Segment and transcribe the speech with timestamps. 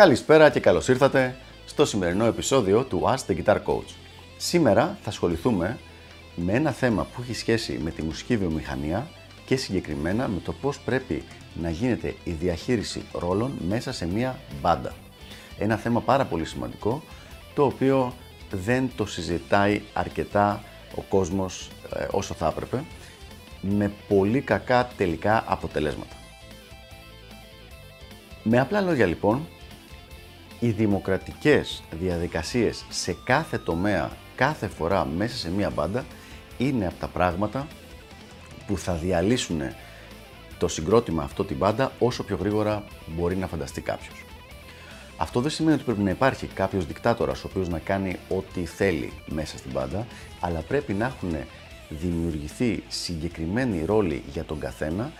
[0.00, 1.36] Καλησπέρα και καλώς ήρθατε
[1.66, 3.94] στο σημερινό επεισόδιο του Ask the Guitar Coach.
[4.36, 5.78] Σήμερα θα ασχοληθούμε
[6.34, 9.08] με ένα θέμα που έχει σχέση με τη μουσική βιομηχανία
[9.46, 11.22] και συγκεκριμένα με το πώς πρέπει
[11.54, 14.94] να γίνεται η διαχείριση ρόλων μέσα σε μία μπάντα.
[15.58, 17.02] Ένα θέμα πάρα πολύ σημαντικό,
[17.54, 18.12] το οποίο
[18.50, 20.62] δεν το συζητάει αρκετά
[20.94, 22.84] ο κόσμος ε, όσο θα έπρεπε,
[23.60, 26.16] με πολύ κακά τελικά αποτελέσματα.
[28.42, 29.48] Με απλά λόγια λοιπόν,
[30.60, 36.04] οι δημοκρατικές διαδικασίες σε κάθε τομέα, κάθε φορά μέσα σε μία μπάντα,
[36.58, 37.66] είναι από τα πράγματα
[38.66, 39.60] που θα διαλύσουν
[40.58, 44.24] το συγκρότημα αυτό την μπάντα όσο πιο γρήγορα μπορεί να φανταστεί κάποιος.
[45.16, 49.12] Αυτό δεν σημαίνει ότι πρέπει να υπάρχει κάποιος δικτάτορας ο οποίος να κάνει ό,τι θέλει
[49.26, 50.06] μέσα στην μπάντα,
[50.40, 51.36] αλλά πρέπει να έχουν
[51.88, 55.12] δημιουργηθεί συγκεκριμένοι ρόλοι για τον καθένα,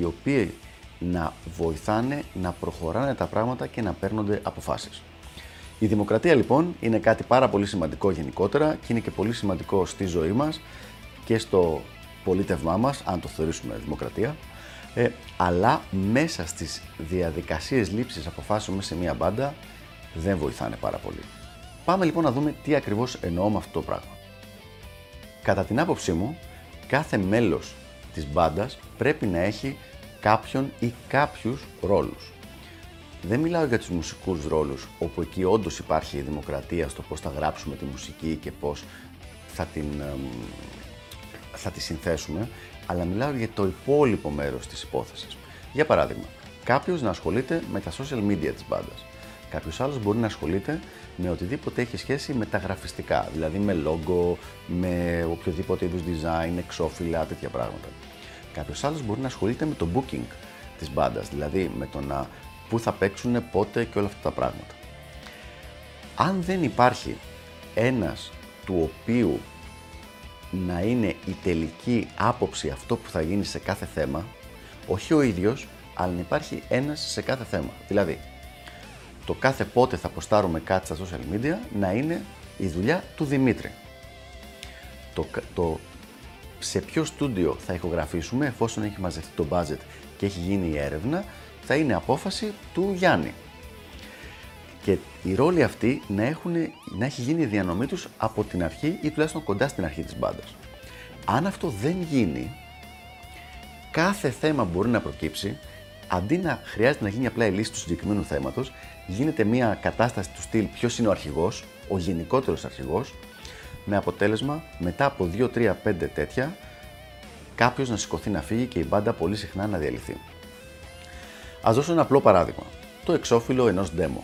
[0.00, 0.54] οι οποίοι
[1.10, 5.02] να βοηθάνε να προχωράνε τα πράγματα και να παίρνονται αποφάσεις.
[5.78, 10.04] Η δημοκρατία λοιπόν είναι κάτι πάρα πολύ σημαντικό γενικότερα και είναι και πολύ σημαντικό στη
[10.04, 10.60] ζωή μας
[11.24, 11.80] και στο
[12.24, 14.36] πολίτευμά μας, αν το θεωρήσουμε δημοκρατία,
[14.94, 15.80] ε, αλλά
[16.12, 19.54] μέσα στις διαδικασίες λήψης αποφάσεων μέσα σε μία μπάντα
[20.14, 21.20] δεν βοηθάνε πάρα πολύ.
[21.84, 24.16] Πάμε λοιπόν να δούμε τι ακριβώς εννοώ με αυτό το πράγμα.
[25.42, 26.38] Κατά την άποψή μου,
[26.86, 27.74] κάθε μέλος
[28.14, 29.76] της μπάντας πρέπει να έχει
[30.22, 32.32] κάποιον ή κάποιους ρόλους.
[33.22, 37.32] Δεν μιλάω για τους μουσικούς ρόλους, όπου εκεί όντως υπάρχει η δημοκρατία στο πώς θα
[37.36, 38.84] γράψουμε τη μουσική και πώς
[39.48, 40.02] θα την,
[41.52, 42.48] θα τη συνθέσουμε,
[42.86, 45.36] αλλά μιλάω για το υπόλοιπο μέρος της υπόθεσης.
[45.72, 46.24] Για παράδειγμα,
[46.64, 49.04] κάποιος να ασχολείται με τα social media της μπάντας.
[49.50, 50.80] Κάποιος άλλος μπορεί να ασχολείται
[51.16, 57.24] με οτιδήποτε έχει σχέση με τα γραφιστικά, δηλαδή με logo, με οποιοδήποτε είδους design, εξώφυλλα,
[57.24, 57.88] τέτοια πράγματα.
[58.52, 60.26] Κάποιος άλλος μπορεί να ασχολείται με το booking
[60.78, 62.28] της μπάντας, δηλαδή με το να
[62.68, 64.74] πού θα παίξουν, πότε και όλα αυτά τα πράγματα.
[66.16, 67.16] Αν δεν υπάρχει
[67.74, 68.30] ένας
[68.64, 69.40] του οποίου
[70.50, 74.26] να είναι η τελική άποψη αυτό που θα γίνει σε κάθε θέμα,
[74.86, 77.70] όχι ο ίδιος, αλλά να υπάρχει ένας σε κάθε θέμα.
[77.88, 78.18] Δηλαδή,
[79.26, 82.22] το κάθε πότε θα ποστάρουμε κάτι στα social media να είναι
[82.58, 83.70] η δουλειά του Δημήτρη.
[85.14, 85.78] Το, το
[86.64, 89.78] σε ποιο στούντιο θα ηχογραφήσουμε εφόσον έχει μαζευτεί το budget
[90.16, 91.24] και έχει γίνει η έρευνα,
[91.62, 93.34] θα είναι απόφαση του Γιάννη.
[94.82, 96.52] Και οι ρόλοι αυτοί να, έχουν,
[96.84, 100.18] να έχει γίνει η διανομή τους από την αρχή ή τουλάχιστον κοντά στην αρχή της
[100.18, 100.54] μπάντας.
[101.24, 102.50] Αν αυτό δεν γίνει,
[103.90, 105.58] κάθε θέμα μπορεί να προκύψει,
[106.08, 108.72] αντί να χρειάζεται να γίνει απλά η λύση του συγκεκριμένου θέματος,
[109.06, 113.14] γίνεται μια κατάσταση του στυλ ποιος είναι ο αρχηγός, ο γενικότερος αρχηγός,
[113.84, 116.56] με αποτέλεσμα μετά από 2, 3, 5 τέτοια
[117.54, 120.16] κάποιος να σηκωθεί να φύγει και η μπάντα πολύ συχνά να διαλυθεί.
[121.68, 122.62] Α δώσω ένα απλό παράδειγμα.
[123.04, 124.22] Το εξώφυλλο ενός demo.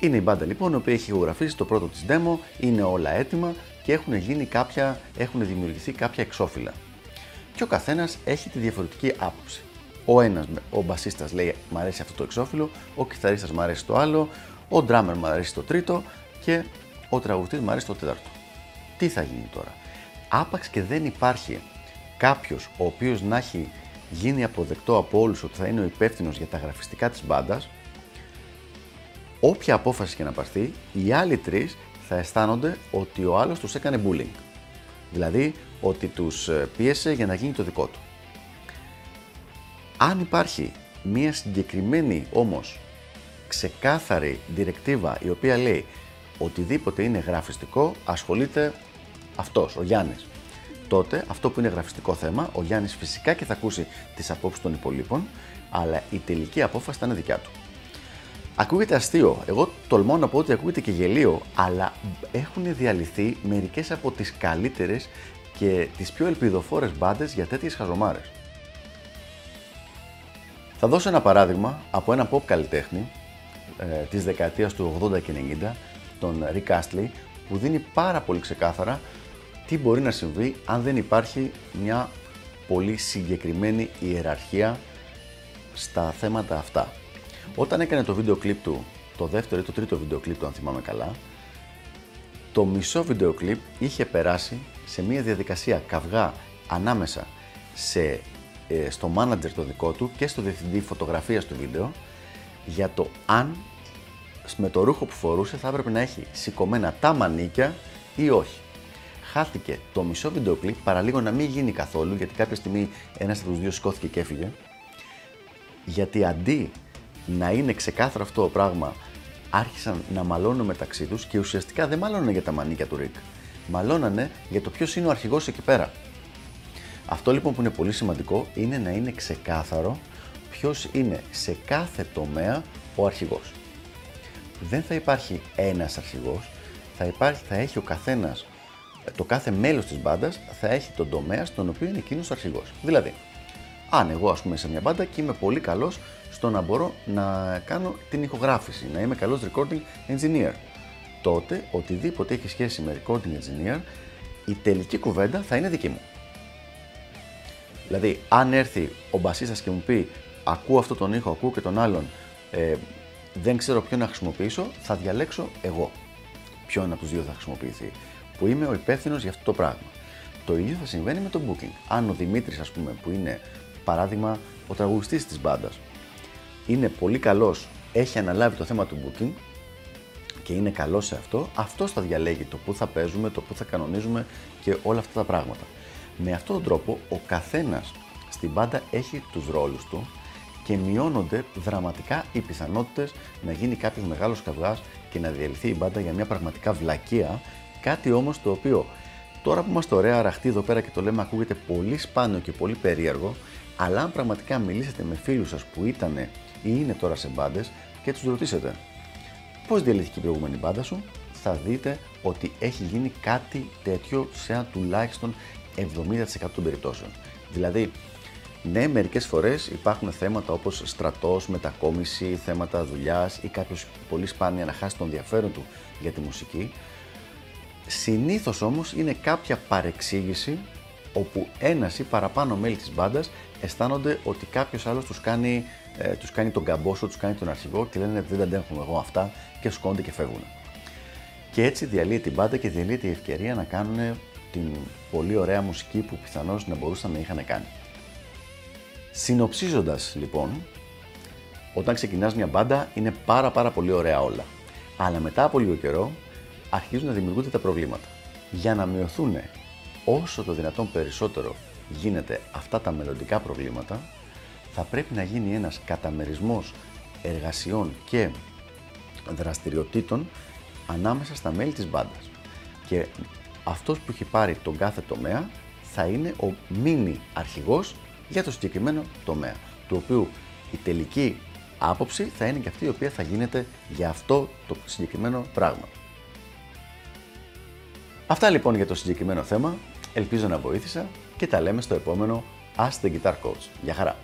[0.00, 3.54] Είναι η μπάντα λοιπόν η οποία έχει ηχογραφήσει το πρώτο της demo, είναι όλα έτοιμα
[3.82, 6.72] και έχουν, γίνει κάποια, έχουν δημιουργηθεί κάποια εξώφυλλα.
[7.54, 9.62] Και ο καθένας έχει τη διαφορετική άποψη.
[10.04, 13.96] Ο ένας, ο μπασίστας λέει: Μ' αρέσει αυτό το εξώφυλλο, ο κιθαρίστας μ' αρέσει το
[13.96, 14.28] άλλο,
[14.68, 16.02] ο ντράμερ μ' αρέσει το τρίτο
[16.44, 16.64] και
[17.08, 18.28] ο τραγουδιστής μ' αρέσει το τέταρτο.
[18.98, 19.74] Τι θα γίνει τώρα;
[20.28, 21.60] Άπαξ και δεν υπάρχει
[22.16, 23.68] κάποιος ο οποίος να έχει
[24.10, 27.68] γίνει αποδεκτό από όλους ότι θα είναι ο υπεύθυνος για τα γραφιστικά της μπάντας,
[29.40, 31.76] όποια απόφαση και να πάρθει, οι άλλοι τρεις
[32.08, 34.34] θα αισθάνονται ότι ο άλλος τους έκανε bullying.
[35.12, 37.98] Δηλαδή ότι τους ε, πίεσε για να γίνει το δικό του.
[39.96, 40.72] Αν υπάρχει
[41.02, 42.78] μία συγκεκριμένη όμως
[43.48, 45.86] ξεκάθαρη διρεκτίβα η οποία λέει
[46.38, 48.72] οτιδήποτε είναι γραφιστικό ασχολείται
[49.36, 50.26] αυτός, ο Γιάννης.
[50.88, 53.86] Τότε αυτό που είναι γραφιστικό θέμα, ο Γιάννης φυσικά και θα ακούσει
[54.16, 55.26] τις απόψεις των υπολείπων,
[55.70, 57.50] αλλά η τελική απόφαση θα είναι δικιά του.
[58.56, 59.42] Ακούγεται αστείο.
[59.46, 61.92] Εγώ τολμώ να πω ότι ακούγεται και γελίο, αλλά
[62.32, 65.08] έχουν διαλυθεί μερικές από τις καλύτερες
[65.58, 68.30] και τις πιο ελπιδοφόρες μπάντες για τέτοιες χαζομάρες.
[70.78, 73.08] Θα δώσω ένα παράδειγμα από ένα pop καλλιτέχνη
[73.78, 75.32] ε, της δεκαετίας του 80 και
[75.62, 75.72] 90,
[76.24, 77.08] τον Rick Astley,
[77.48, 79.00] που δίνει πάρα πολύ ξεκάθαρα
[79.66, 81.50] τι μπορεί να συμβεί αν δεν υπάρχει
[81.82, 82.10] μια
[82.68, 84.78] πολύ συγκεκριμένη ιεραρχία
[85.74, 86.92] στα θέματα αυτά.
[87.54, 88.84] Όταν έκανε το βίντεο κλιπ του,
[89.16, 91.10] το δεύτερο ή το τρίτο βίντεο κλιπ του αν θυμάμαι καλά,
[92.52, 96.32] το μισό βίντεο κλιπ είχε περάσει σε μια διαδικασία καυγά
[96.68, 97.26] ανάμεσα
[97.74, 98.20] σε,
[98.68, 101.92] ε, στο manager το δικό του και στο διευθυντή φωτογραφίας του βίντεο
[102.66, 103.56] για το αν
[104.56, 107.74] με το ρούχο που φορούσε θα έπρεπε να έχει σηκωμένα τα μανίκια
[108.16, 108.58] ή όχι.
[109.32, 112.88] Χάθηκε το μισό βίντεο κλιπ παραλίγο να μην γίνει καθόλου γιατί κάποια στιγμή
[113.18, 114.50] ένας από τους δύο σκόθηκε και έφυγε
[115.84, 116.70] γιατί αντί
[117.26, 118.94] να είναι ξεκάθαρο αυτό το πράγμα,
[119.50, 123.14] άρχισαν να μαλώνουν μεταξύ τους και ουσιαστικά δεν μαλώνουν για τα μανίκια του Ρικ.
[123.68, 125.92] Μαλώνανε για το ποιος είναι ο αρχηγός εκεί πέρα.
[127.06, 129.98] Αυτό λοιπόν που είναι πολύ σημαντικό είναι να είναι ξεκάθαρο
[130.50, 132.62] ποιος είναι σε κάθε τομέα
[132.96, 133.52] ο αρχηγός.
[134.68, 136.50] Δεν θα υπάρχει ένας αρχηγός,
[136.96, 138.46] θα, υπάρχει, θα έχει ο καθένας,
[139.16, 142.72] το κάθε μέλος της μπάντας θα έχει τον τομέα στον οποίο είναι εκείνος ο αρχηγός.
[142.82, 143.14] Δηλαδή,
[143.90, 145.98] αν εγώ ας πούμε σε μια μπάντα και είμαι πολύ καλός
[146.30, 150.52] στο να μπορώ να κάνω την ηχογράφηση, να είμαι καλός recording engineer.
[151.22, 153.80] Τότε, οτιδήποτε έχει σχέση με recording engineer,
[154.46, 156.00] η τελική κουβέντα θα είναι δική μου.
[157.86, 160.08] Δηλαδή, αν έρθει ο μπασίστας και μου πει
[160.44, 162.06] ακούω αυτό τον ήχο, ακούω και τον άλλον,
[162.50, 162.74] ε,
[163.34, 165.90] δεν ξέρω ποιο να χρησιμοποιήσω, θα διαλέξω εγώ
[166.66, 167.90] ποιον από τους δύο θα χρησιμοποιηθεί.
[168.38, 169.88] Που είμαι ο υπεύθυνος για αυτό το πράγμα.
[170.46, 171.72] Το ίδιο θα συμβαίνει με το booking.
[171.88, 173.40] Αν ο Δημήτρης, ας πούμε, που είναι
[173.84, 174.38] παράδειγμα
[174.68, 175.78] ο τραγουδιστής της μπάντας,
[176.66, 179.30] είναι πολύ καλός, έχει αναλάβει το θέμα του booking
[180.42, 183.64] και είναι καλός σε αυτό, αυτός θα διαλέγει το πού θα παίζουμε, το πού θα
[183.64, 184.26] κανονίζουμε
[184.62, 185.64] και όλα αυτά τα πράγματα.
[186.16, 187.92] Με αυτόν τον τρόπο ο καθένας
[188.30, 190.06] στην μπάντα έχει τους ρόλους του
[190.64, 193.12] και μειώνονται δραματικά οι πιθανότητες
[193.42, 197.40] να γίνει κάποιος μεγάλος καυγάς και να διαλυθεί η μπάντα για μια πραγματικά βλακεία,
[197.80, 198.86] κάτι όμως το οποίο
[199.42, 202.74] τώρα που είμαστε ωραία αραχτοί εδώ πέρα και το λέμε ακούγεται πολύ σπάνιο και πολύ
[202.74, 203.34] περίεργο,
[203.76, 206.28] αλλά αν πραγματικά μιλήσετε με φίλους σας που ήταν ή
[206.62, 207.70] είναι τώρα σε μπάντες
[208.02, 208.74] και τους ρωτήσετε
[209.68, 214.66] πώς διαλύθηκε η προηγούμενη μπάντα σου, θα δείτε ότι έχει γίνει κάτι τέτοιο σε ένα
[214.72, 215.34] τουλάχιστον
[215.76, 217.10] 70% των περιπτώσεων.
[217.52, 217.90] Δηλαδή,
[218.72, 224.72] ναι, μερικές φορές υπάρχουν θέματα όπως στρατός, μετακόμιση, θέματα δουλειάς ή κάποιος πολύ σπάνια να
[224.72, 225.64] χάσει τον ενδιαφέρον του
[226.00, 226.72] για τη μουσική.
[227.86, 230.58] Συνήθως όμως είναι κάποια παρεξήγηση
[231.12, 233.30] όπου ένας ή παραπάνω μέλη της μπάντας
[233.60, 235.64] αισθάνονται ότι κάποιος άλλος τους κάνει,
[235.98, 239.30] ε, τους κάνει τον καμπόσο, τους κάνει τον αρχηγό και λένε δεν αντέχουμε εγώ αυτά
[239.60, 240.44] και σκόνται και φεύγουν.
[241.52, 244.16] Και έτσι διαλύεται την μπάντα και διαλύεται η ευκαιρία να κάνουν
[244.52, 244.70] την
[245.10, 247.64] πολύ ωραία μουσική που πιθανώς να μπορούσαν να είχαν κάνει.
[249.16, 250.50] Συνοψίζοντας λοιπόν,
[251.74, 254.44] όταν ξεκινάς μια μπάντα είναι πάρα πάρα πολύ ωραία όλα.
[254.96, 256.10] Αλλά μετά από λίγο καιρό
[256.70, 258.08] αρχίζουν να δημιουργούνται τα προβλήματα.
[258.50, 259.36] Για να μειωθούν
[260.04, 261.54] όσο το δυνατόν περισσότερο
[261.88, 264.00] γίνεται αυτά τα μελλοντικά προβλήματα,
[264.72, 266.72] θα πρέπει να γίνει ένας καταμερισμός
[267.22, 268.30] εργασιών και
[269.36, 270.28] δραστηριοτήτων
[270.86, 272.30] ανάμεσα στα μέλη της μπάντας.
[272.86, 273.06] Και
[273.64, 275.50] αυτός που έχει πάρει τον κάθε τομέα
[275.82, 277.94] θα είναι ο μίνι αρχηγός
[278.28, 279.54] για το συγκεκριμένο τομέα,
[279.88, 280.28] του οποίου
[280.72, 281.40] η τελική
[281.78, 285.88] άποψη θα είναι και αυτή η οποία θα γίνεται για αυτό το συγκεκριμένο πράγμα.
[288.26, 289.76] Αυτά λοιπόν για το συγκεκριμένο θέμα.
[290.14, 291.06] Ελπίζω να βοήθησα
[291.36, 292.44] και τα λέμε στο επόμενο
[292.76, 293.68] Ask the Guitar Coach.
[293.82, 294.23] Γεια χαρά!